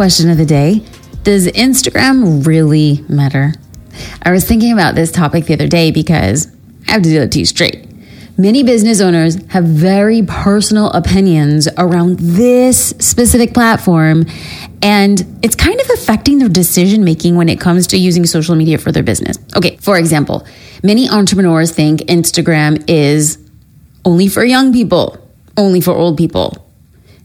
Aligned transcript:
question 0.00 0.30
of 0.30 0.38
the 0.38 0.46
day 0.46 0.82
Does 1.24 1.46
Instagram 1.48 2.46
really 2.46 3.04
matter? 3.10 3.52
I 4.22 4.30
was 4.30 4.46
thinking 4.46 4.72
about 4.72 4.94
this 4.94 5.12
topic 5.12 5.44
the 5.44 5.52
other 5.52 5.68
day 5.68 5.90
because 5.90 6.46
I 6.88 6.92
have 6.92 7.02
to 7.02 7.10
deal 7.10 7.22
it 7.24 7.32
to 7.32 7.40
you 7.40 7.44
straight. 7.44 7.86
Many 8.38 8.62
business 8.62 9.02
owners 9.02 9.36
have 9.48 9.64
very 9.64 10.22
personal 10.22 10.90
opinions 10.92 11.68
around 11.76 12.18
this 12.18 12.94
specific 12.98 13.52
platform, 13.52 14.24
and 14.80 15.20
it's 15.42 15.54
kind 15.54 15.78
of 15.78 15.90
affecting 15.90 16.38
their 16.38 16.48
decision 16.48 17.04
making 17.04 17.36
when 17.36 17.50
it 17.50 17.60
comes 17.60 17.86
to 17.88 17.98
using 17.98 18.24
social 18.24 18.56
media 18.56 18.78
for 18.78 18.92
their 18.92 19.02
business. 19.02 19.36
Okay, 19.54 19.76
for 19.82 19.98
example, 19.98 20.46
many 20.82 21.10
entrepreneurs 21.10 21.72
think 21.72 22.00
Instagram 22.08 22.82
is 22.88 23.36
only 24.06 24.28
for 24.28 24.44
young 24.44 24.72
people, 24.72 25.18
only 25.58 25.82
for 25.82 25.92
old 25.92 26.16
people, 26.16 26.69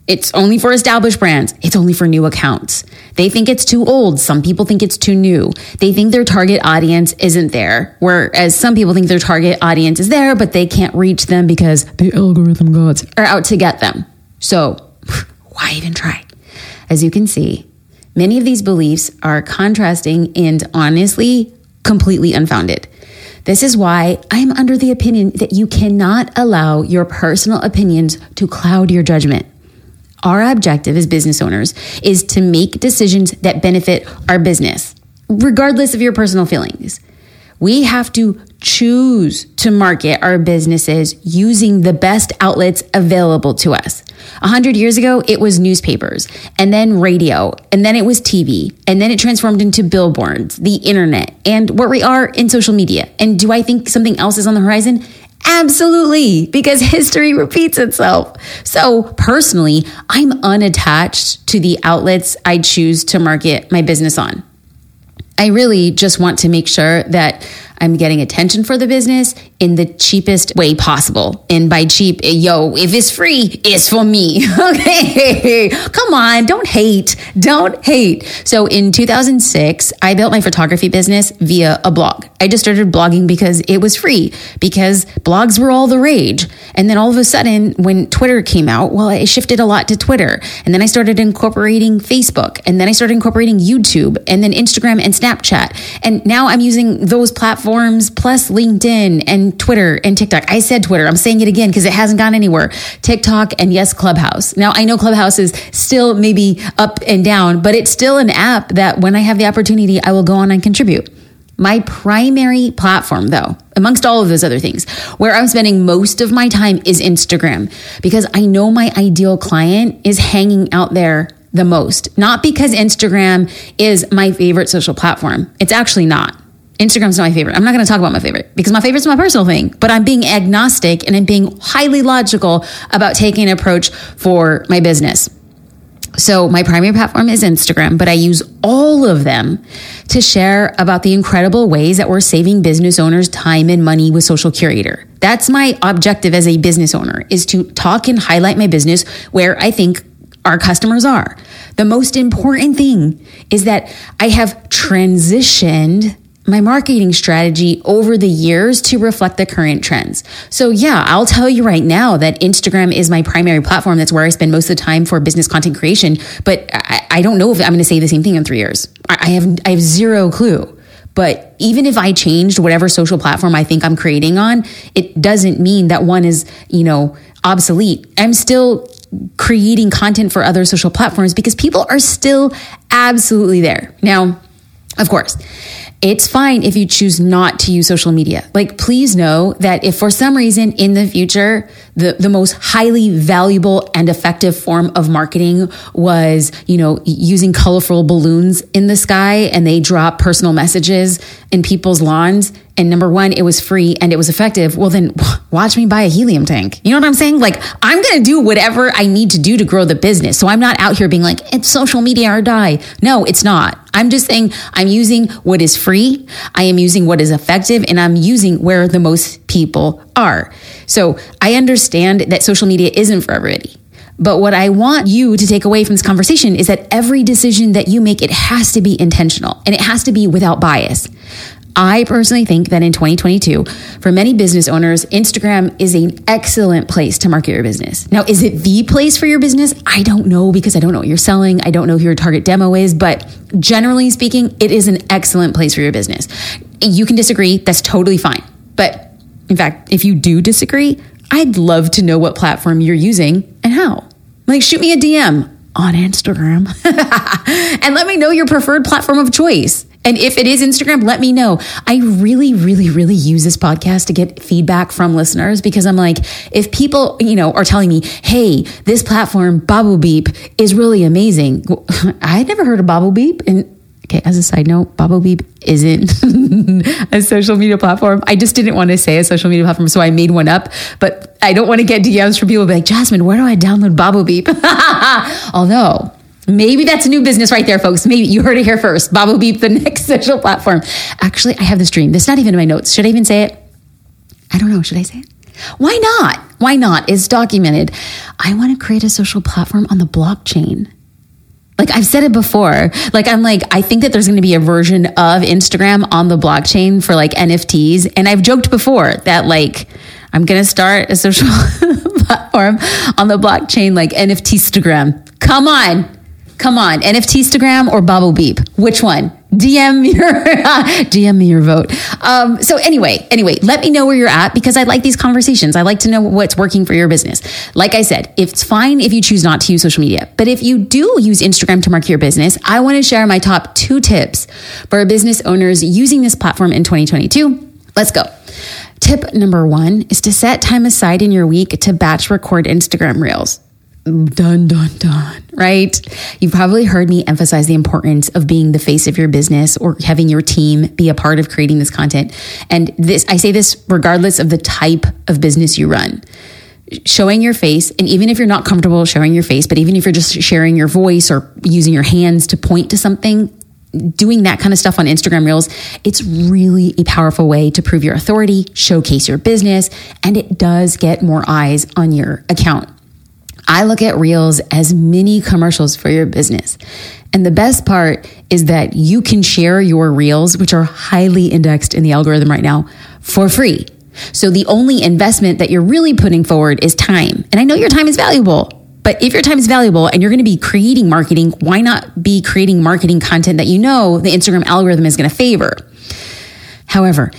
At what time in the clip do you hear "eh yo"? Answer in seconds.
72.24-72.76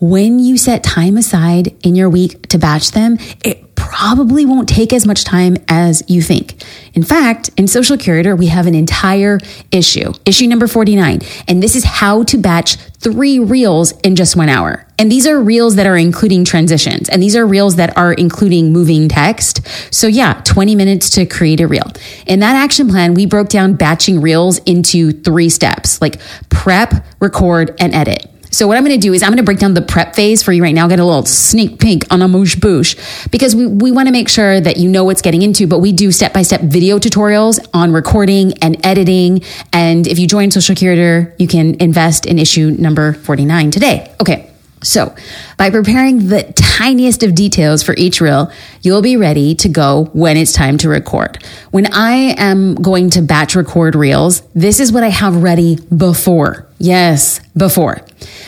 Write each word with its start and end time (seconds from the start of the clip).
when 0.00 0.38
you 0.38 0.56
set 0.56 0.82
time 0.82 1.16
aside 1.16 1.74
in 1.84 1.94
your 1.94 2.08
week 2.08 2.48
to 2.48 2.58
batch 2.58 2.92
them, 2.92 3.18
it 3.44 3.70
probably 3.76 4.46
won't 4.46 4.68
take 4.68 4.92
as 4.92 5.06
much 5.06 5.24
time 5.24 5.56
as 5.68 6.02
you 6.06 6.22
think. 6.22 6.62
In 6.94 7.02
fact, 7.02 7.50
in 7.56 7.66
Social 7.66 7.96
Curator, 7.96 8.36
we 8.36 8.46
have 8.46 8.66
an 8.66 8.74
entire 8.74 9.38
issue, 9.72 10.12
issue 10.24 10.46
number 10.46 10.66
49. 10.66 11.20
And 11.48 11.62
this 11.62 11.74
is 11.74 11.84
how 11.84 12.22
to 12.24 12.38
batch 12.38 12.76
three 12.76 13.38
reels 13.38 13.92
in 14.02 14.16
just 14.16 14.36
one 14.36 14.48
hour. 14.48 14.86
And 14.98 15.10
these 15.10 15.26
are 15.26 15.40
reels 15.40 15.76
that 15.76 15.86
are 15.86 15.96
including 15.96 16.44
transitions. 16.44 17.08
And 17.08 17.22
these 17.22 17.34
are 17.34 17.46
reels 17.46 17.76
that 17.76 17.96
are 17.96 18.12
including 18.12 18.72
moving 18.72 19.08
text. 19.08 19.66
So 19.92 20.06
yeah, 20.06 20.40
20 20.44 20.76
minutes 20.76 21.10
to 21.10 21.26
create 21.26 21.60
a 21.60 21.66
reel. 21.66 21.90
In 22.26 22.40
that 22.40 22.54
action 22.54 22.88
plan, 22.88 23.14
we 23.14 23.26
broke 23.26 23.48
down 23.48 23.74
batching 23.74 24.20
reels 24.20 24.58
into 24.58 25.12
three 25.12 25.48
steps, 25.48 26.00
like 26.00 26.20
prep, 26.48 27.04
record, 27.18 27.74
and 27.80 27.94
edit. 27.94 28.30
So 28.50 28.66
what 28.66 28.76
I'm 28.76 28.84
going 28.84 28.98
to 28.98 29.00
do 29.00 29.12
is 29.12 29.22
I'm 29.22 29.30
going 29.30 29.38
to 29.38 29.42
break 29.42 29.58
down 29.58 29.74
the 29.74 29.82
prep 29.82 30.14
phase 30.14 30.42
for 30.42 30.52
you 30.52 30.62
right 30.62 30.74
now, 30.74 30.88
get 30.88 30.98
a 30.98 31.04
little 31.04 31.24
sneak 31.24 31.78
peek 31.78 32.04
on 32.12 32.22
a 32.22 32.28
moosh 32.28 32.56
boosh 32.56 33.30
because 33.30 33.54
we, 33.54 33.66
we 33.66 33.92
want 33.92 34.08
to 34.08 34.12
make 34.12 34.28
sure 34.28 34.60
that 34.60 34.76
you 34.76 34.88
know 34.88 35.04
what's 35.04 35.22
getting 35.22 35.42
into, 35.42 35.66
but 35.66 35.78
we 35.78 35.92
do 35.92 36.10
step 36.12 36.32
by 36.32 36.42
step 36.42 36.60
video 36.62 36.98
tutorials 36.98 37.64
on 37.72 37.92
recording 37.92 38.54
and 38.62 38.84
editing. 38.84 39.42
And 39.72 40.06
if 40.06 40.18
you 40.18 40.26
join 40.26 40.50
Social 40.50 40.74
Curator, 40.74 41.34
you 41.38 41.46
can 41.46 41.80
invest 41.80 42.26
in 42.26 42.38
issue 42.38 42.70
number 42.72 43.12
49 43.12 43.70
today. 43.70 44.14
Okay. 44.20 44.49
So, 44.82 45.14
by 45.58 45.68
preparing 45.68 46.28
the 46.28 46.42
tiniest 46.56 47.22
of 47.22 47.34
details 47.34 47.82
for 47.82 47.94
each 47.98 48.20
reel, 48.20 48.50
you'll 48.80 49.02
be 49.02 49.16
ready 49.16 49.54
to 49.56 49.68
go 49.68 50.08
when 50.14 50.38
it's 50.38 50.52
time 50.52 50.78
to 50.78 50.88
record. 50.88 51.44
When 51.70 51.92
I 51.92 52.34
am 52.38 52.76
going 52.76 53.10
to 53.10 53.22
batch 53.22 53.54
record 53.54 53.94
reels, 53.94 54.40
this 54.54 54.80
is 54.80 54.90
what 54.90 55.02
I 55.02 55.08
have 55.08 55.42
ready 55.42 55.76
before. 55.94 56.66
Yes, 56.78 57.40
before. 57.54 58.00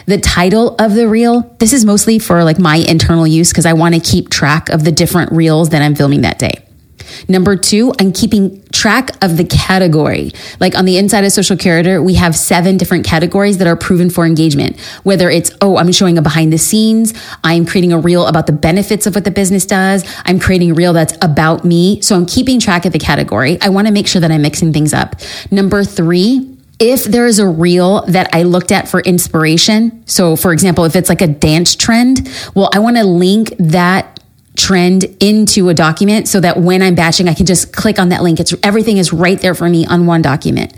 The 0.06 0.18
title 0.18 0.74
of 0.78 0.94
the 0.94 1.06
reel, 1.06 1.54
this 1.58 1.74
is 1.74 1.84
mostly 1.84 2.18
for 2.18 2.44
like 2.44 2.58
my 2.58 2.76
internal 2.76 3.26
use 3.26 3.50
because 3.50 3.66
I 3.66 3.74
want 3.74 3.94
to 3.94 4.00
keep 4.00 4.30
track 4.30 4.70
of 4.70 4.84
the 4.84 4.92
different 4.92 5.32
reels 5.32 5.68
that 5.70 5.82
I'm 5.82 5.94
filming 5.94 6.22
that 6.22 6.38
day. 6.38 6.64
Number 7.28 7.56
two, 7.56 7.92
I'm 7.98 8.12
keeping 8.12 8.62
track 8.72 9.10
of 9.22 9.36
the 9.36 9.44
category. 9.44 10.32
Like 10.60 10.76
on 10.76 10.84
the 10.84 10.98
inside 10.98 11.24
of 11.24 11.32
Social 11.32 11.56
Curator, 11.56 12.02
we 12.02 12.14
have 12.14 12.34
seven 12.34 12.76
different 12.76 13.04
categories 13.04 13.58
that 13.58 13.66
are 13.66 13.76
proven 13.76 14.10
for 14.10 14.26
engagement. 14.26 14.80
Whether 15.02 15.30
it's, 15.30 15.50
oh, 15.60 15.76
I'm 15.76 15.92
showing 15.92 16.18
a 16.18 16.22
behind 16.22 16.52
the 16.52 16.58
scenes, 16.58 17.14
I'm 17.44 17.66
creating 17.66 17.92
a 17.92 17.98
reel 17.98 18.26
about 18.26 18.46
the 18.46 18.52
benefits 18.52 19.06
of 19.06 19.14
what 19.14 19.24
the 19.24 19.30
business 19.30 19.66
does, 19.66 20.04
I'm 20.24 20.40
creating 20.40 20.70
a 20.70 20.74
reel 20.74 20.92
that's 20.92 21.16
about 21.22 21.64
me. 21.64 22.00
So 22.00 22.16
I'm 22.16 22.26
keeping 22.26 22.58
track 22.60 22.84
of 22.84 22.92
the 22.92 22.98
category. 22.98 23.58
I 23.60 23.68
want 23.68 23.86
to 23.86 23.92
make 23.92 24.06
sure 24.06 24.20
that 24.20 24.30
I'm 24.30 24.42
mixing 24.42 24.72
things 24.72 24.92
up. 24.92 25.16
Number 25.50 25.84
three, 25.84 26.48
if 26.78 27.04
there 27.04 27.26
is 27.26 27.38
a 27.38 27.46
reel 27.46 28.04
that 28.06 28.28
I 28.34 28.42
looked 28.42 28.72
at 28.72 28.88
for 28.88 29.00
inspiration, 29.00 30.02
so 30.06 30.34
for 30.34 30.52
example, 30.52 30.84
if 30.84 30.96
it's 30.96 31.08
like 31.08 31.22
a 31.22 31.28
dance 31.28 31.76
trend, 31.76 32.28
well, 32.54 32.70
I 32.74 32.80
want 32.80 32.96
to 32.96 33.04
link 33.04 33.54
that 33.58 34.18
trend 34.56 35.04
into 35.20 35.68
a 35.68 35.74
document 35.74 36.28
so 36.28 36.40
that 36.40 36.58
when 36.58 36.82
I'm 36.82 36.94
batching, 36.94 37.28
I 37.28 37.34
can 37.34 37.46
just 37.46 37.72
click 37.72 37.98
on 37.98 38.10
that 38.10 38.22
link. 38.22 38.38
It's 38.38 38.54
everything 38.62 38.98
is 38.98 39.12
right 39.12 39.40
there 39.40 39.54
for 39.54 39.68
me 39.68 39.86
on 39.86 40.06
one 40.06 40.22
document. 40.22 40.74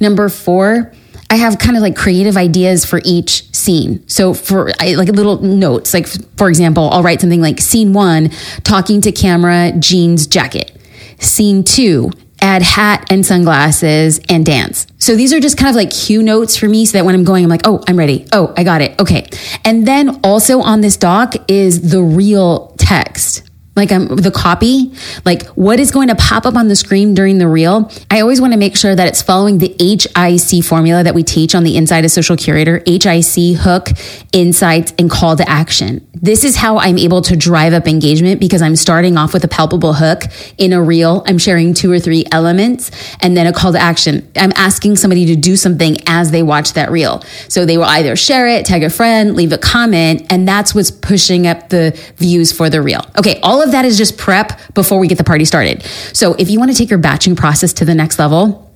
Number 0.00 0.28
four, 0.28 0.92
I 1.30 1.36
have 1.36 1.58
kind 1.58 1.76
of 1.76 1.82
like 1.82 1.96
creative 1.96 2.36
ideas 2.36 2.84
for 2.84 3.00
each 3.04 3.52
scene. 3.54 4.06
So 4.08 4.34
for 4.34 4.70
I, 4.78 4.94
like 4.94 5.08
little 5.08 5.40
notes, 5.40 5.94
like 5.94 6.06
for 6.36 6.48
example, 6.48 6.90
I'll 6.90 7.02
write 7.02 7.20
something 7.20 7.40
like 7.40 7.60
scene 7.60 7.92
one, 7.92 8.30
talking 8.62 9.00
to 9.00 9.12
camera, 9.12 9.72
jeans, 9.78 10.26
jacket. 10.26 10.70
Scene 11.18 11.64
two, 11.64 12.10
add 12.40 12.62
hat 12.62 13.06
and 13.10 13.24
sunglasses 13.24 14.20
and 14.28 14.44
dance. 14.44 14.86
So 14.98 15.16
these 15.16 15.32
are 15.32 15.40
just 15.40 15.56
kind 15.56 15.70
of 15.70 15.76
like 15.76 15.90
cue 15.90 16.22
notes 16.22 16.56
for 16.56 16.68
me 16.68 16.84
so 16.86 16.98
that 16.98 17.04
when 17.04 17.14
I'm 17.14 17.24
going, 17.24 17.44
I'm 17.44 17.50
like, 17.50 17.62
oh, 17.64 17.82
I'm 17.88 17.98
ready. 17.98 18.26
Oh, 18.32 18.52
I 18.56 18.64
got 18.64 18.80
it. 18.80 18.98
Okay. 19.00 19.28
And 19.64 19.86
then 19.86 20.20
also 20.22 20.60
on 20.60 20.80
this 20.80 20.96
doc 20.96 21.34
is 21.48 21.90
the 21.90 22.02
real 22.02 22.74
text 22.78 23.48
like 23.76 23.90
um, 23.90 24.06
the 24.08 24.30
copy, 24.30 24.92
like 25.24 25.46
what 25.48 25.80
is 25.80 25.90
going 25.90 26.08
to 26.08 26.14
pop 26.14 26.46
up 26.46 26.54
on 26.54 26.68
the 26.68 26.76
screen 26.76 27.14
during 27.14 27.38
the 27.38 27.48
reel. 27.48 27.90
I 28.10 28.20
always 28.20 28.40
want 28.40 28.52
to 28.52 28.58
make 28.58 28.76
sure 28.76 28.94
that 28.94 29.08
it's 29.08 29.22
following 29.22 29.58
the 29.58 29.74
HIC 29.78 30.64
formula 30.64 31.02
that 31.02 31.14
we 31.14 31.22
teach 31.22 31.54
on 31.54 31.64
the 31.64 31.76
inside 31.76 32.04
of 32.04 32.10
Social 32.10 32.36
Curator 32.36 32.82
HIC, 32.86 33.56
hook, 33.58 33.88
insights, 34.32 34.92
and 34.98 35.10
call 35.10 35.36
to 35.36 35.48
action. 35.48 36.06
This 36.14 36.44
is 36.44 36.56
how 36.56 36.78
I'm 36.78 36.96
able 36.98 37.20
to 37.22 37.36
drive 37.36 37.72
up 37.72 37.86
engagement 37.86 38.40
because 38.40 38.62
I'm 38.62 38.76
starting 38.76 39.18
off 39.18 39.34
with 39.34 39.44
a 39.44 39.48
palpable 39.48 39.92
hook 39.92 40.22
in 40.56 40.72
a 40.72 40.82
reel. 40.82 41.22
I'm 41.26 41.38
sharing 41.38 41.74
two 41.74 41.90
or 41.90 41.98
three 41.98 42.24
elements 42.30 42.90
and 43.20 43.36
then 43.36 43.46
a 43.46 43.52
call 43.52 43.72
to 43.72 43.78
action. 43.78 44.30
I'm 44.36 44.52
asking 44.56 44.96
somebody 44.96 45.26
to 45.26 45.36
do 45.36 45.56
something 45.56 45.98
as 46.06 46.30
they 46.30 46.42
watch 46.42 46.74
that 46.74 46.90
reel. 46.90 47.22
So 47.48 47.66
they 47.66 47.76
will 47.76 47.84
either 47.84 48.16
share 48.16 48.46
it, 48.48 48.64
tag 48.64 48.84
a 48.84 48.90
friend, 48.90 49.34
leave 49.34 49.52
a 49.52 49.58
comment, 49.58 50.26
and 50.30 50.46
that's 50.46 50.74
what's 50.74 50.90
pushing 50.90 51.46
up 51.46 51.68
the 51.68 51.90
views 52.16 52.52
for 52.52 52.70
the 52.70 52.80
reel. 52.80 53.04
Okay, 53.18 53.40
all 53.42 53.63
of 53.64 53.72
that 53.72 53.84
is 53.84 53.98
just 53.98 54.16
prep 54.16 54.60
before 54.74 54.98
we 54.98 55.08
get 55.08 55.18
the 55.18 55.24
party 55.24 55.44
started. 55.44 55.82
So 56.12 56.34
if 56.34 56.50
you 56.50 56.58
want 56.58 56.70
to 56.70 56.76
take 56.76 56.90
your 56.90 56.98
batching 56.98 57.36
process 57.36 57.72
to 57.74 57.84
the 57.84 57.94
next 57.94 58.18
level, 58.18 58.70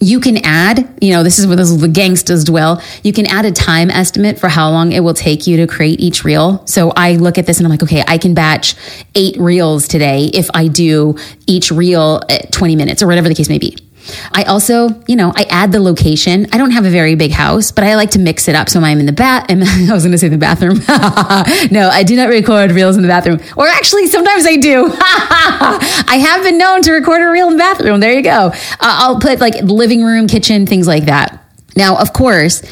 you 0.00 0.20
can 0.20 0.38
add, 0.44 0.98
you 1.00 1.12
know, 1.12 1.22
this 1.22 1.38
is 1.38 1.46
where 1.46 1.56
this 1.56 1.72
the 1.74 1.88
gangsters 1.88 2.44
dwell. 2.44 2.82
You 3.02 3.12
can 3.12 3.26
add 3.26 3.44
a 3.44 3.52
time 3.52 3.90
estimate 3.90 4.38
for 4.38 4.48
how 4.48 4.70
long 4.70 4.92
it 4.92 5.00
will 5.00 5.14
take 5.14 5.46
you 5.46 5.56
to 5.58 5.66
create 5.66 6.00
each 6.00 6.24
reel. 6.24 6.66
So 6.66 6.92
I 6.96 7.12
look 7.12 7.38
at 7.38 7.46
this 7.46 7.58
and 7.58 7.66
I'm 7.66 7.70
like, 7.70 7.82
okay, 7.82 8.02
I 8.06 8.18
can 8.18 8.34
batch 8.34 8.74
eight 9.14 9.36
reels 9.38 9.88
today 9.88 10.30
if 10.34 10.50
I 10.52 10.68
do 10.68 11.16
each 11.46 11.70
reel 11.70 12.22
at 12.28 12.52
20 12.52 12.76
minutes 12.76 13.02
or 13.02 13.06
whatever 13.06 13.28
the 13.28 13.34
case 13.34 13.48
may 13.48 13.58
be. 13.58 13.76
I 14.32 14.44
also, 14.44 14.88
you 15.06 15.16
know, 15.16 15.32
I 15.34 15.46
add 15.50 15.72
the 15.72 15.80
location. 15.80 16.46
I 16.52 16.58
don't 16.58 16.72
have 16.72 16.84
a 16.84 16.90
very 16.90 17.14
big 17.14 17.32
house, 17.32 17.72
but 17.72 17.84
I 17.84 17.96
like 17.96 18.10
to 18.10 18.18
mix 18.18 18.48
it 18.48 18.54
up. 18.54 18.68
So 18.68 18.80
I'm 18.80 19.00
in 19.00 19.06
the 19.06 19.12
bath. 19.12 19.46
I 19.50 19.54
was 19.92 20.02
going 20.02 20.12
to 20.12 20.18
say 20.18 20.28
the 20.28 20.38
bathroom. 20.38 20.78
no, 21.70 21.88
I 21.88 22.02
do 22.06 22.16
not 22.16 22.28
record 22.28 22.72
reels 22.72 22.96
in 22.96 23.02
the 23.02 23.08
bathroom. 23.08 23.40
Or 23.56 23.66
actually, 23.66 24.06
sometimes 24.06 24.46
I 24.46 24.56
do. 24.56 24.90
I 24.98 26.18
have 26.20 26.42
been 26.42 26.58
known 26.58 26.82
to 26.82 26.92
record 26.92 27.22
a 27.22 27.30
reel 27.30 27.48
in 27.48 27.54
the 27.54 27.58
bathroom. 27.58 28.00
There 28.00 28.12
you 28.12 28.22
go. 28.22 28.30
Uh, 28.30 28.50
I'll 28.80 29.20
put 29.20 29.40
like 29.40 29.54
living 29.62 30.02
room, 30.02 30.26
kitchen, 30.26 30.66
things 30.66 30.86
like 30.86 31.06
that. 31.06 31.40
Now, 31.76 31.96
of 31.96 32.12
course, 32.12 32.62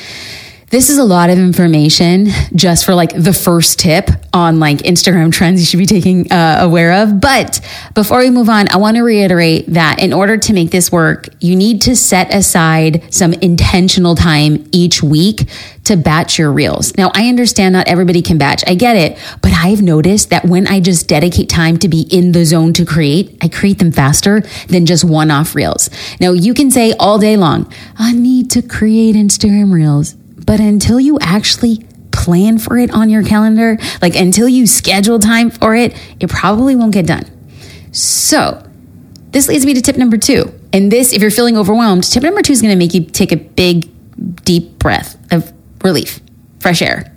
this 0.73 0.89
is 0.89 0.97
a 0.97 1.05
lot 1.05 1.29
of 1.29 1.39
information 1.39 2.29
just 2.55 2.87
for 2.87 2.95
like 2.95 3.13
the 3.15 3.35
first 3.35 3.79
tip 3.79 4.09
on 4.33 4.59
like 4.59 4.79
Instagram 4.79 5.31
trends 5.31 5.61
you 5.61 5.67
should 5.67 5.77
be 5.77 5.85
taking 5.85 6.33
uh, 6.33 6.61
aware 6.63 7.03
of. 7.03 7.21
But 7.21 7.61
before 7.93 8.21
we 8.21 8.31
move 8.31 8.49
on, 8.49 8.71
I 8.71 8.79
want 8.79 8.97
to 8.97 9.03
reiterate 9.03 9.67
that 9.67 10.01
in 10.01 10.15
order 10.15 10.39
to 10.39 10.53
make 10.55 10.71
this 10.71 10.91
work, 10.91 11.29
you 11.41 11.57
need 11.57 11.83
to 11.83 11.95
set 11.95 12.35
aside 12.35 13.05
some 13.13 13.35
intentional 13.35 14.15
time 14.15 14.67
each 14.73 15.03
week 15.03 15.47
to 15.85 15.95
batch 15.95 16.39
your 16.39 16.51
reels. 16.51 16.97
Now, 16.97 17.11
I 17.15 17.29
understand 17.29 17.75
not 17.75 17.87
everybody 17.87 18.23
can 18.23 18.39
batch. 18.39 18.65
I 18.67 18.75
get 18.75 18.97
it. 18.97 19.19
But 19.43 19.53
I've 19.53 19.83
noticed 19.83 20.31
that 20.31 20.47
when 20.47 20.67
I 20.67 20.81
just 20.81 21.07
dedicate 21.07 21.51
time 21.51 21.77
to 21.81 21.89
be 21.89 22.07
in 22.11 22.33
the 22.33 22.47
zone 22.47 22.73
to 22.75 22.87
create, 22.87 23.37
I 23.43 23.49
create 23.49 23.79
them 23.79 23.93
faster 23.93 24.41
than 24.69 24.87
just 24.87 25.05
one 25.05 25.31
off 25.31 25.55
reels. 25.55 25.91
Now, 26.19 26.33
you 26.33 26.55
can 26.55 26.71
say 26.71 26.95
all 26.99 27.19
day 27.19 27.37
long, 27.37 27.71
I 27.99 28.13
need 28.13 28.51
to 28.53 28.63
create 28.63 29.17
Instagram 29.17 29.71
reels. 29.71 30.17
But 30.47 30.61
until 30.61 31.01
you 31.01 31.19
actually 31.21 31.87
plan 32.11 32.59
for 32.59 32.79
it 32.79 32.91
on 32.93 33.11
your 33.11 33.23
calendar, 33.23 33.79
like 34.01 34.15
until 34.15 34.49
you 34.49 34.67
schedule 34.67 35.19
time 35.19 35.51
for 35.51 35.75
it, 35.75 35.97
it 36.21 36.31
probably 36.31 36.77
won't 36.77 36.93
get 36.93 37.07
done. 37.07 37.25
So, 37.93 38.67
this 39.31 39.49
leads 39.49 39.65
me 39.65 39.75
to 39.75 39.81
tip 39.81 39.97
number 39.97 40.17
two. 40.17 40.53
And 40.73 40.91
this, 40.91 41.13
if 41.13 41.21
you're 41.21 41.31
feeling 41.31 41.57
overwhelmed, 41.57 42.05
tip 42.05 42.23
number 42.23 42.43
two 42.43 42.53
is 42.53 42.63
going 42.63 42.73
to 42.73 42.79
make 42.79 42.95
you 42.95 43.05
take 43.05 43.33
a 43.33 43.37
big, 43.37 43.91
deep 44.45 44.79
breath 44.79 45.17
of 45.33 45.53
relief, 45.83 46.21
fresh 46.61 46.83
air. 46.83 47.13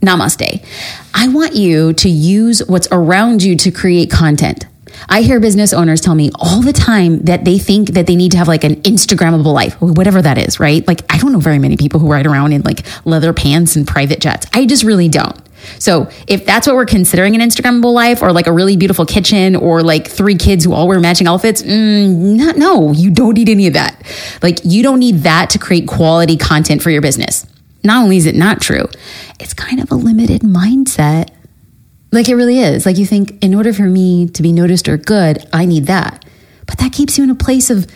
Namaste. 0.00 0.64
I 1.12 1.28
want 1.28 1.54
you 1.54 1.92
to 1.92 2.08
use 2.08 2.64
what's 2.66 2.88
around 2.90 3.42
you 3.42 3.56
to 3.56 3.70
create 3.70 4.10
content. 4.10 4.66
I 5.08 5.22
hear 5.22 5.40
business 5.40 5.72
owners 5.72 6.00
tell 6.00 6.14
me 6.14 6.30
all 6.34 6.62
the 6.62 6.72
time 6.72 7.20
that 7.24 7.44
they 7.44 7.58
think 7.58 7.90
that 7.90 8.06
they 8.06 8.16
need 8.16 8.32
to 8.32 8.38
have 8.38 8.48
like 8.48 8.64
an 8.64 8.76
Instagrammable 8.82 9.52
life, 9.52 9.80
whatever 9.80 10.22
that 10.22 10.38
is, 10.38 10.60
right? 10.60 10.86
Like, 10.86 11.02
I 11.12 11.18
don't 11.18 11.32
know 11.32 11.40
very 11.40 11.58
many 11.58 11.76
people 11.76 12.00
who 12.00 12.10
ride 12.10 12.26
around 12.26 12.52
in 12.52 12.62
like 12.62 12.86
leather 13.04 13.32
pants 13.32 13.76
and 13.76 13.86
private 13.86 14.20
jets. 14.20 14.46
I 14.52 14.66
just 14.66 14.84
really 14.84 15.08
don't. 15.08 15.38
So 15.78 16.10
if 16.26 16.46
that's 16.46 16.66
what 16.66 16.76
we're 16.76 16.86
considering 16.86 17.34
an 17.34 17.40
Instagrammable 17.40 17.92
life 17.92 18.22
or 18.22 18.32
like 18.32 18.46
a 18.46 18.52
really 18.52 18.76
beautiful 18.76 19.04
kitchen 19.04 19.56
or 19.56 19.82
like 19.82 20.08
three 20.08 20.36
kids 20.36 20.64
who 20.64 20.72
all 20.72 20.88
wear 20.88 21.00
matching 21.00 21.26
outfits, 21.26 21.62
mm, 21.62 22.36
not, 22.36 22.56
no, 22.56 22.92
you 22.92 23.10
don't 23.10 23.34
need 23.34 23.48
any 23.48 23.66
of 23.66 23.74
that. 23.74 24.02
Like 24.42 24.60
you 24.64 24.82
don't 24.82 24.98
need 24.98 25.18
that 25.18 25.50
to 25.50 25.58
create 25.58 25.86
quality 25.86 26.36
content 26.36 26.82
for 26.82 26.90
your 26.90 27.02
business. 27.02 27.46
Not 27.82 28.02
only 28.02 28.16
is 28.16 28.26
it 28.26 28.34
not 28.34 28.60
true, 28.60 28.86
it's 29.38 29.54
kind 29.54 29.80
of 29.80 29.90
a 29.90 29.94
limited 29.94 30.42
mindset 30.42 31.30
like 32.12 32.28
it 32.28 32.34
really 32.34 32.60
is. 32.60 32.86
Like 32.86 32.98
you 32.98 33.06
think, 33.06 33.42
in 33.42 33.54
order 33.54 33.72
for 33.72 33.84
me 33.84 34.28
to 34.28 34.42
be 34.42 34.52
noticed 34.52 34.88
or 34.88 34.96
good, 34.96 35.46
I 35.52 35.64
need 35.66 35.86
that. 35.86 36.24
But 36.66 36.78
that 36.78 36.92
keeps 36.92 37.18
you 37.18 37.24
in 37.24 37.30
a 37.30 37.34
place 37.34 37.70
of 37.70 37.86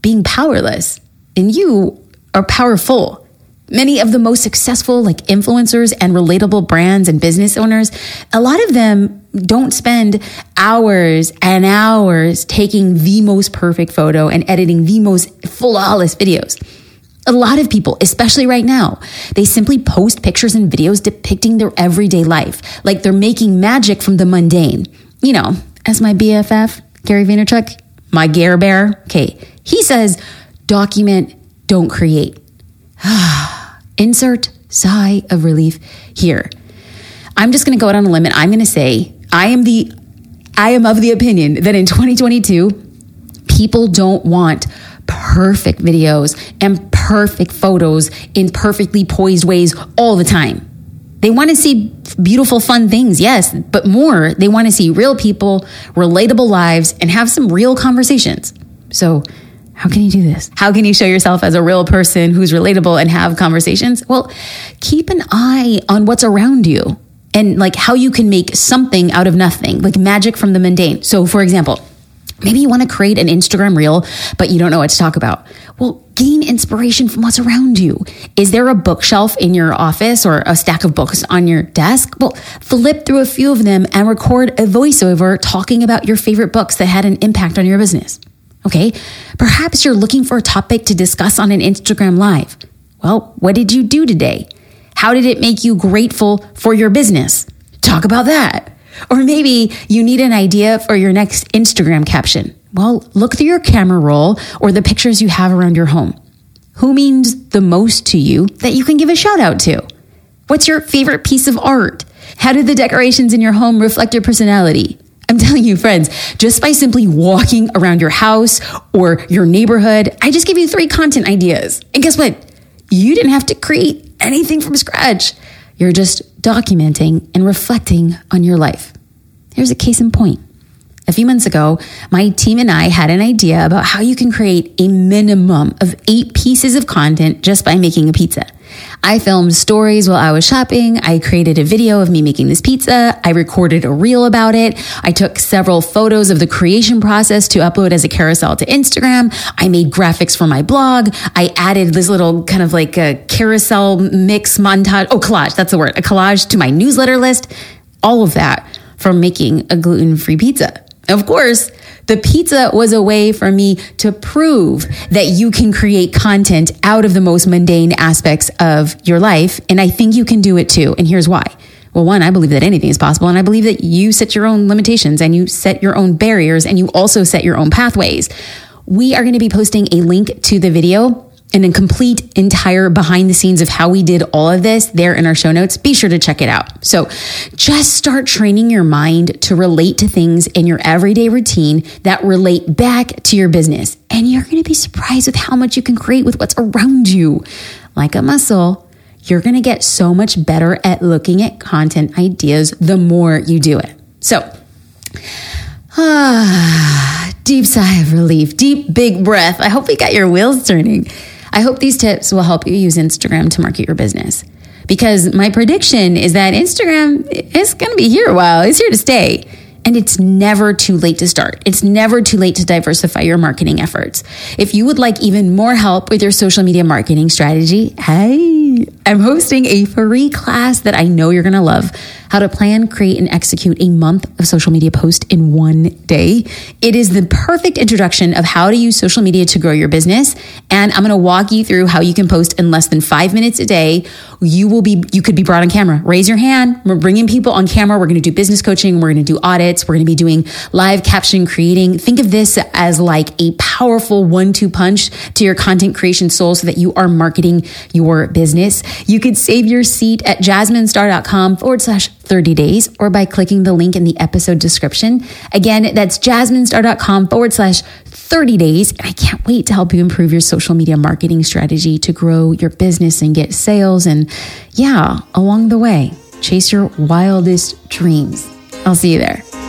being 0.00 0.24
powerless. 0.24 1.00
And 1.36 1.54
you 1.54 2.02
are 2.34 2.44
powerful. 2.44 3.26
Many 3.70 4.00
of 4.00 4.12
the 4.12 4.18
most 4.18 4.42
successful, 4.42 5.02
like 5.02 5.18
influencers 5.28 5.94
and 6.00 6.12
relatable 6.12 6.68
brands 6.68 7.08
and 7.08 7.20
business 7.20 7.56
owners, 7.56 7.90
a 8.32 8.40
lot 8.40 8.62
of 8.64 8.74
them 8.74 9.26
don't 9.32 9.70
spend 9.70 10.22
hours 10.56 11.32
and 11.40 11.64
hours 11.64 12.44
taking 12.44 12.98
the 12.98 13.22
most 13.22 13.52
perfect 13.52 13.92
photo 13.92 14.28
and 14.28 14.48
editing 14.48 14.84
the 14.84 15.00
most 15.00 15.48
flawless 15.48 16.14
videos. 16.14 16.62
A 17.26 17.32
lot 17.32 17.58
of 17.58 17.70
people, 17.70 17.96
especially 18.00 18.46
right 18.46 18.64
now, 18.64 19.00
they 19.36 19.44
simply 19.44 19.78
post 19.78 20.22
pictures 20.22 20.54
and 20.54 20.70
videos 20.70 21.02
depicting 21.02 21.58
their 21.58 21.72
everyday 21.76 22.24
life, 22.24 22.84
like 22.84 23.02
they're 23.02 23.12
making 23.12 23.60
magic 23.60 24.02
from 24.02 24.16
the 24.16 24.26
mundane. 24.26 24.86
You 25.20 25.34
know, 25.34 25.54
as 25.86 26.00
my 26.00 26.14
BFF, 26.14 26.80
Gary 27.04 27.24
Vaynerchuk, 27.24 27.80
my 28.10 28.26
Gare 28.26 28.56
Bear, 28.56 29.02
okay, 29.04 29.38
he 29.62 29.82
says, 29.82 30.20
document, 30.66 31.34
don't 31.66 31.88
create. 31.88 32.38
Insert 33.98 34.50
sigh 34.68 35.22
of 35.30 35.44
relief 35.44 35.78
here. 36.16 36.50
I'm 37.36 37.52
just 37.52 37.64
going 37.64 37.78
to 37.78 37.80
go 37.80 37.88
out 37.88 37.94
on 37.94 38.04
a 38.04 38.10
limb 38.10 38.26
I'm 38.32 38.50
going 38.50 38.58
to 38.60 38.66
say, 38.66 39.14
I 39.32 39.46
am 39.48 39.62
the, 39.62 39.92
I 40.56 40.70
am 40.70 40.86
of 40.86 41.00
the 41.00 41.12
opinion 41.12 41.54
that 41.62 41.74
in 41.74 41.86
2022, 41.86 42.70
people 43.48 43.86
don't 43.86 44.24
want 44.24 44.66
perfect 45.06 45.80
videos 45.80 46.36
and 46.60 46.91
perfect 47.08 47.52
photos 47.52 48.10
in 48.34 48.48
perfectly 48.50 49.04
poised 49.04 49.44
ways 49.44 49.74
all 49.96 50.16
the 50.16 50.24
time. 50.24 50.68
They 51.20 51.30
want 51.30 51.50
to 51.50 51.56
see 51.56 51.94
beautiful, 52.20 52.60
fun 52.60 52.88
things, 52.88 53.20
yes, 53.20 53.52
but 53.54 53.86
more, 53.86 54.34
they 54.34 54.48
want 54.48 54.66
to 54.66 54.72
see 54.72 54.90
real 54.90 55.16
people, 55.16 55.66
relatable 55.94 56.48
lives, 56.48 56.94
and 57.00 57.10
have 57.10 57.30
some 57.30 57.50
real 57.50 57.76
conversations. 57.76 58.54
So, 58.90 59.22
how 59.74 59.88
can 59.88 60.02
you 60.02 60.10
do 60.10 60.22
this? 60.22 60.50
How 60.56 60.72
can 60.72 60.84
you 60.84 60.94
show 60.94 61.06
yourself 61.06 61.42
as 61.42 61.54
a 61.54 61.62
real 61.62 61.84
person 61.84 62.32
who's 62.32 62.52
relatable 62.52 63.00
and 63.00 63.10
have 63.10 63.36
conversations? 63.36 64.06
Well, 64.06 64.30
keep 64.80 65.10
an 65.10 65.22
eye 65.30 65.80
on 65.88 66.04
what's 66.04 66.22
around 66.22 66.66
you 66.66 66.98
and 67.34 67.58
like 67.58 67.74
how 67.74 67.94
you 67.94 68.10
can 68.10 68.28
make 68.28 68.54
something 68.54 69.10
out 69.10 69.26
of 69.26 69.34
nothing, 69.34 69.80
like 69.80 69.96
magic 69.96 70.36
from 70.36 70.52
the 70.52 70.60
mundane. 70.60 71.02
So, 71.02 71.26
for 71.26 71.42
example, 71.42 71.80
Maybe 72.44 72.60
you 72.60 72.68
want 72.68 72.82
to 72.82 72.88
create 72.88 73.18
an 73.18 73.28
Instagram 73.28 73.76
reel, 73.76 74.06
but 74.38 74.50
you 74.50 74.58
don't 74.58 74.70
know 74.70 74.78
what 74.78 74.90
to 74.90 74.98
talk 74.98 75.16
about. 75.16 75.46
Well, 75.78 76.04
gain 76.14 76.42
inspiration 76.42 77.08
from 77.08 77.22
what's 77.22 77.38
around 77.38 77.78
you. 77.78 78.04
Is 78.36 78.50
there 78.50 78.68
a 78.68 78.74
bookshelf 78.74 79.36
in 79.38 79.54
your 79.54 79.74
office 79.74 80.26
or 80.26 80.42
a 80.46 80.54
stack 80.54 80.84
of 80.84 80.94
books 80.94 81.24
on 81.30 81.48
your 81.48 81.62
desk? 81.62 82.14
Well, 82.20 82.32
flip 82.60 83.06
through 83.06 83.20
a 83.20 83.26
few 83.26 83.52
of 83.52 83.64
them 83.64 83.86
and 83.92 84.08
record 84.08 84.50
a 84.60 84.64
voiceover 84.64 85.38
talking 85.40 85.82
about 85.82 86.06
your 86.06 86.16
favorite 86.16 86.52
books 86.52 86.76
that 86.76 86.86
had 86.86 87.04
an 87.04 87.16
impact 87.16 87.58
on 87.58 87.66
your 87.66 87.78
business. 87.78 88.20
Okay. 88.66 88.92
Perhaps 89.38 89.84
you're 89.84 89.94
looking 89.94 90.24
for 90.24 90.36
a 90.36 90.42
topic 90.42 90.84
to 90.86 90.94
discuss 90.94 91.38
on 91.38 91.50
an 91.50 91.60
Instagram 91.60 92.18
live. 92.18 92.56
Well, 93.02 93.34
what 93.38 93.54
did 93.54 93.72
you 93.72 93.82
do 93.82 94.06
today? 94.06 94.48
How 94.94 95.14
did 95.14 95.24
it 95.24 95.40
make 95.40 95.64
you 95.64 95.74
grateful 95.74 96.38
for 96.54 96.72
your 96.72 96.90
business? 96.90 97.46
Talk 97.80 98.04
about 98.04 98.26
that. 98.26 98.71
Or 99.10 99.16
maybe 99.16 99.72
you 99.88 100.02
need 100.02 100.20
an 100.20 100.32
idea 100.32 100.78
for 100.80 100.96
your 100.96 101.12
next 101.12 101.50
Instagram 101.52 102.06
caption. 102.06 102.58
Well, 102.72 103.08
look 103.14 103.36
through 103.36 103.46
your 103.46 103.60
camera 103.60 103.98
roll 103.98 104.38
or 104.60 104.72
the 104.72 104.82
pictures 104.82 105.20
you 105.20 105.28
have 105.28 105.52
around 105.52 105.76
your 105.76 105.86
home. 105.86 106.18
Who 106.76 106.94
means 106.94 107.48
the 107.48 107.60
most 107.60 108.06
to 108.06 108.18
you 108.18 108.46
that 108.46 108.72
you 108.72 108.84
can 108.84 108.96
give 108.96 109.08
a 109.08 109.16
shout 109.16 109.40
out 109.40 109.60
to? 109.60 109.86
What's 110.46 110.66
your 110.66 110.80
favorite 110.80 111.24
piece 111.24 111.46
of 111.46 111.58
art? 111.58 112.04
How 112.38 112.52
do 112.52 112.62
the 112.62 112.74
decorations 112.74 113.32
in 113.32 113.40
your 113.40 113.52
home 113.52 113.80
reflect 113.80 114.14
your 114.14 114.22
personality? 114.22 114.98
I'm 115.28 115.38
telling 115.38 115.64
you, 115.64 115.76
friends, 115.76 116.08
just 116.34 116.60
by 116.60 116.72
simply 116.72 117.06
walking 117.06 117.70
around 117.74 118.00
your 118.00 118.10
house 118.10 118.60
or 118.92 119.24
your 119.28 119.46
neighborhood, 119.46 120.16
I 120.22 120.30
just 120.30 120.46
gave 120.46 120.58
you 120.58 120.68
three 120.68 120.88
content 120.88 121.28
ideas. 121.28 121.80
And 121.94 122.02
guess 122.02 122.18
what? 122.18 122.36
You 122.90 123.14
didn't 123.14 123.32
have 123.32 123.46
to 123.46 123.54
create 123.54 124.10
anything 124.20 124.60
from 124.60 124.76
scratch. 124.76 125.32
You're 125.76 125.92
just 125.92 126.22
documenting 126.42 127.28
and 127.34 127.46
reflecting 127.46 128.16
on 128.30 128.44
your 128.44 128.56
life. 128.56 128.92
Here's 129.54 129.70
a 129.70 129.74
case 129.74 130.00
in 130.00 130.10
point. 130.10 130.40
A 131.08 131.12
few 131.12 131.26
months 131.26 131.46
ago, 131.46 131.78
my 132.10 132.28
team 132.30 132.58
and 132.58 132.70
I 132.70 132.84
had 132.84 133.10
an 133.10 133.20
idea 133.20 133.66
about 133.66 133.84
how 133.84 134.00
you 134.00 134.14
can 134.14 134.30
create 134.30 134.72
a 134.78 134.88
minimum 134.88 135.74
of 135.80 135.94
eight 136.08 136.32
pieces 136.34 136.76
of 136.76 136.86
content 136.86 137.42
just 137.42 137.64
by 137.64 137.74
making 137.74 138.08
a 138.08 138.12
pizza. 138.12 138.46
I 139.02 139.18
filmed 139.18 139.54
stories 139.54 140.08
while 140.08 140.18
I 140.18 140.32
was 140.32 140.44
shopping. 140.46 140.98
I 140.98 141.18
created 141.18 141.58
a 141.58 141.64
video 141.64 142.00
of 142.00 142.10
me 142.10 142.22
making 142.22 142.48
this 142.48 142.60
pizza. 142.60 143.20
I 143.24 143.30
recorded 143.30 143.84
a 143.84 143.90
reel 143.90 144.24
about 144.24 144.54
it. 144.54 144.78
I 145.02 145.12
took 145.12 145.38
several 145.38 145.80
photos 145.80 146.30
of 146.30 146.38
the 146.38 146.46
creation 146.46 147.00
process 147.00 147.48
to 147.48 147.60
upload 147.60 147.92
as 147.92 148.04
a 148.04 148.08
carousel 148.08 148.56
to 148.56 148.66
Instagram. 148.66 149.34
I 149.58 149.68
made 149.68 149.90
graphics 149.90 150.36
for 150.36 150.46
my 150.46 150.62
blog. 150.62 151.14
I 151.34 151.52
added 151.56 151.94
this 151.94 152.08
little 152.08 152.44
kind 152.44 152.62
of 152.62 152.72
like 152.72 152.96
a 152.96 153.22
carousel 153.28 153.98
mix 153.98 154.58
montage. 154.58 155.08
Oh, 155.10 155.18
collage. 155.18 155.54
That's 155.56 155.72
the 155.72 155.78
word. 155.78 155.98
A 155.98 156.02
collage 156.02 156.48
to 156.50 156.58
my 156.58 156.70
newsletter 156.70 157.16
list. 157.16 157.52
All 158.02 158.22
of 158.22 158.34
that 158.34 158.78
from 158.96 159.20
making 159.20 159.66
a 159.70 159.76
gluten 159.76 160.16
free 160.16 160.36
pizza. 160.36 160.84
Of 161.08 161.26
course, 161.26 161.70
the 162.06 162.16
pizza 162.16 162.70
was 162.72 162.92
a 162.92 163.02
way 163.02 163.32
for 163.32 163.50
me 163.50 163.76
to 163.98 164.12
prove 164.12 164.86
that 165.10 165.26
you 165.26 165.50
can 165.50 165.72
create 165.72 166.12
content 166.12 166.72
out 166.82 167.04
of 167.04 167.14
the 167.14 167.20
most 167.20 167.46
mundane 167.46 167.92
aspects 167.92 168.50
of 168.60 168.96
your 169.06 169.20
life. 169.20 169.60
And 169.68 169.80
I 169.80 169.88
think 169.88 170.14
you 170.14 170.24
can 170.24 170.40
do 170.40 170.56
it 170.56 170.68
too. 170.68 170.94
And 170.98 171.06
here's 171.06 171.28
why. 171.28 171.44
Well, 171.94 172.04
one, 172.04 172.22
I 172.22 172.30
believe 172.30 172.50
that 172.50 172.62
anything 172.62 172.88
is 172.88 172.98
possible. 172.98 173.28
And 173.28 173.38
I 173.38 173.42
believe 173.42 173.64
that 173.64 173.84
you 173.84 174.12
set 174.12 174.34
your 174.34 174.46
own 174.46 174.66
limitations 174.66 175.20
and 175.20 175.34
you 175.34 175.46
set 175.46 175.82
your 175.82 175.96
own 175.96 176.16
barriers 176.16 176.64
and 176.64 176.78
you 176.78 176.88
also 176.88 177.22
set 177.22 177.44
your 177.44 177.56
own 177.56 177.70
pathways. 177.70 178.28
we 178.86 179.14
are 179.14 179.22
going 179.22 179.34
to 179.34 179.38
be 179.38 179.48
posting 179.48 179.86
a 179.92 179.96
link 179.96 180.42
to 180.42 180.58
the 180.58 180.70
video 180.70 181.31
and 181.54 181.64
a 181.64 181.72
complete 181.72 182.36
entire 182.36 182.88
behind 182.88 183.28
the 183.28 183.34
scenes 183.34 183.60
of 183.60 183.68
how 183.68 183.88
we 183.88 184.02
did 184.02 184.22
all 184.32 184.50
of 184.50 184.62
this 184.62 184.86
there 184.86 185.14
in 185.14 185.26
our 185.26 185.34
show 185.34 185.52
notes. 185.52 185.76
Be 185.76 185.94
sure 185.94 186.08
to 186.08 186.18
check 186.18 186.40
it 186.40 186.48
out. 186.48 186.84
So 186.84 187.08
just 187.54 187.94
start 187.94 188.26
training 188.26 188.70
your 188.70 188.84
mind 188.84 189.40
to 189.42 189.56
relate 189.56 189.98
to 189.98 190.08
things 190.08 190.46
in 190.48 190.66
your 190.66 190.80
everyday 190.84 191.28
routine 191.28 191.84
that 192.02 192.22
relate 192.24 192.76
back 192.76 193.22
to 193.24 193.36
your 193.36 193.48
business. 193.48 193.96
And 194.10 194.30
you're 194.30 194.44
going 194.44 194.62
to 194.62 194.68
be 194.68 194.74
surprised 194.74 195.26
with 195.26 195.36
how 195.36 195.56
much 195.56 195.76
you 195.76 195.82
can 195.82 195.96
create 195.96 196.24
with 196.24 196.40
what's 196.40 196.54
around 196.56 197.08
you. 197.08 197.44
Like 197.94 198.14
a 198.14 198.22
muscle, 198.22 198.88
you're 199.24 199.40
going 199.40 199.54
to 199.54 199.60
get 199.60 199.84
so 199.84 200.14
much 200.14 200.44
better 200.44 200.78
at 200.82 201.02
looking 201.02 201.42
at 201.42 201.60
content 201.60 202.18
ideas 202.18 202.72
the 202.72 202.96
more 202.96 203.38
you 203.38 203.60
do 203.60 203.78
it. 203.78 203.94
So, 204.20 204.56
ah, 205.96 207.32
deep 207.44 207.66
sigh 207.66 208.00
of 208.00 208.12
relief, 208.12 208.56
deep, 208.56 208.92
big 208.92 209.24
breath. 209.24 209.60
I 209.60 209.68
hope 209.68 209.88
we 209.88 209.96
got 209.96 210.12
your 210.14 210.28
wheels 210.28 210.66
turning. 210.66 211.06
I 211.52 211.60
hope 211.60 211.78
these 211.78 211.98
tips 211.98 212.32
will 212.32 212.42
help 212.42 212.66
you 212.66 212.74
use 212.74 212.96
Instagram 212.96 213.50
to 213.50 213.60
market 213.60 213.86
your 213.86 213.94
business. 213.94 214.44
Because 214.86 215.34
my 215.34 215.50
prediction 215.50 216.16
is 216.16 216.32
that 216.32 216.54
Instagram 216.54 217.26
is 217.54 217.74
going 217.74 217.90
to 217.90 217.96
be 217.96 218.08
here 218.08 218.28
a 218.28 218.34
while, 218.34 218.62
it's 218.62 218.78
here 218.78 218.90
to 218.90 218.96
stay. 218.96 219.46
And 219.84 219.96
it's 219.96 220.18
never 220.18 220.72
too 220.72 220.96
late 220.96 221.18
to 221.18 221.28
start. 221.28 221.60
It's 221.66 221.82
never 221.82 222.22
too 222.22 222.36
late 222.36 222.54
to 222.56 222.64
diversify 222.64 223.22
your 223.22 223.36
marketing 223.36 223.80
efforts. 223.80 224.22
If 224.56 224.74
you 224.74 224.86
would 224.86 224.98
like 224.98 225.20
even 225.20 225.56
more 225.56 225.74
help 225.74 226.08
with 226.08 226.22
your 226.22 226.30
social 226.30 226.62
media 226.62 226.84
marketing 226.84 227.30
strategy, 227.30 227.94
hey, 227.98 228.61
I'm 229.06 229.20
hosting 229.20 229.66
a 229.66 229.84
free 229.84 230.30
class 230.30 230.80
that 230.80 230.94
I 230.94 231.04
know 231.04 231.30
you're 231.30 231.42
going 231.42 231.52
to 231.54 231.60
love 231.60 231.90
how 232.32 232.38
to 232.38 232.48
plan, 232.48 232.88
create, 232.88 233.18
and 233.18 233.28
execute 233.28 233.76
a 233.78 233.90
month 233.90 234.24
of 234.40 234.46
social 234.46 234.72
media 234.72 234.90
post 234.90 235.30
in 235.30 235.52
one 235.52 235.82
day. 236.06 236.46
It 236.80 236.96
is 236.96 237.12
the 237.12 237.26
perfect 237.26 237.76
introduction 237.76 238.32
of 238.32 238.46
how 238.46 238.70
to 238.70 238.76
use 238.76 238.96
social 238.96 239.22
media 239.22 239.44
to 239.44 239.58
grow 239.58 239.72
your 239.72 239.88
business. 239.88 240.34
And 240.70 240.92
I'm 240.92 241.00
going 241.00 241.10
to 241.10 241.16
walk 241.16 241.52
you 241.52 241.62
through 241.62 241.88
how 241.88 242.00
you 242.00 242.14
can 242.14 242.28
post 242.28 242.58
in 242.58 242.70
less 242.70 242.88
than 242.88 243.02
five 243.02 243.34
minutes 243.34 243.58
a 243.58 243.66
day. 243.66 244.06
You 244.40 244.66
will 244.66 244.80
be, 244.80 245.04
you 245.12 245.20
could 245.20 245.36
be 245.36 245.42
brought 245.42 245.62
on 245.62 245.68
camera. 245.68 246.00
Raise 246.04 246.26
your 246.26 246.38
hand. 246.38 246.80
We're 246.86 246.96
bringing 246.96 247.26
people 247.26 247.52
on 247.52 247.66
camera. 247.66 247.98
We're 247.98 248.06
going 248.06 248.22
to 248.22 248.30
do 248.30 248.32
business 248.32 248.62
coaching. 248.62 249.00
We're 249.00 249.12
going 249.12 249.24
to 249.24 249.32
do 249.32 249.38
audits. 249.42 249.86
We're 249.86 249.96
going 249.96 250.06
to 250.06 250.10
be 250.10 250.14
doing 250.14 250.46
live 250.72 251.02
caption 251.04 251.46
creating. 251.46 251.98
Think 251.98 252.18
of 252.18 252.30
this 252.30 252.58
as 252.72 252.98
like 252.98 253.38
a 253.42 253.52
powerful 253.58 254.24
one 254.24 254.54
two 254.54 254.70
punch 254.70 255.10
to 255.34 255.44
your 255.44 255.54
content 255.54 255.94
creation 255.94 256.30
soul 256.30 256.54
so 256.54 256.66
that 256.66 256.78
you 256.78 256.94
are 256.94 257.08
marketing 257.08 257.66
your 257.92 258.26
You 259.06 259.20
could 259.20 259.36
save 259.36 259.66
your 259.66 259.82
seat 259.82 260.22
at 260.24 260.38
jasminestar.com 260.38 261.56
forward 261.56 261.82
slash 261.82 262.08
30 262.08 262.54
days 262.54 262.88
or 263.00 263.10
by 263.10 263.24
clicking 263.24 263.64
the 263.64 263.72
link 263.72 263.96
in 263.96 264.04
the 264.04 264.18
episode 264.18 264.58
description. 264.58 265.24
Again, 265.52 265.94
that's 265.94 266.18
jasminestar.com 266.18 267.28
forward 267.28 267.52
slash 267.52 267.82
30 267.82 268.56
days. 268.56 268.90
And 268.92 269.02
I 269.02 269.12
can't 269.12 269.44
wait 269.46 269.66
to 269.66 269.74
help 269.74 269.92
you 269.92 270.00
improve 270.00 270.32
your 270.32 270.40
social 270.40 270.74
media 270.74 270.96
marketing 270.96 271.42
strategy 271.44 271.98
to 271.98 272.12
grow 272.12 272.52
your 272.52 272.70
business 272.70 273.22
and 273.22 273.34
get 273.34 273.52
sales. 273.52 274.06
And 274.06 274.30
yeah, 274.72 275.18
along 275.34 275.68
the 275.68 275.78
way, 275.78 276.12
chase 276.40 276.72
your 276.72 276.86
wildest 276.98 277.88
dreams. 277.88 278.48
I'll 278.84 278.94
see 278.94 279.12
you 279.12 279.18
there. 279.18 279.61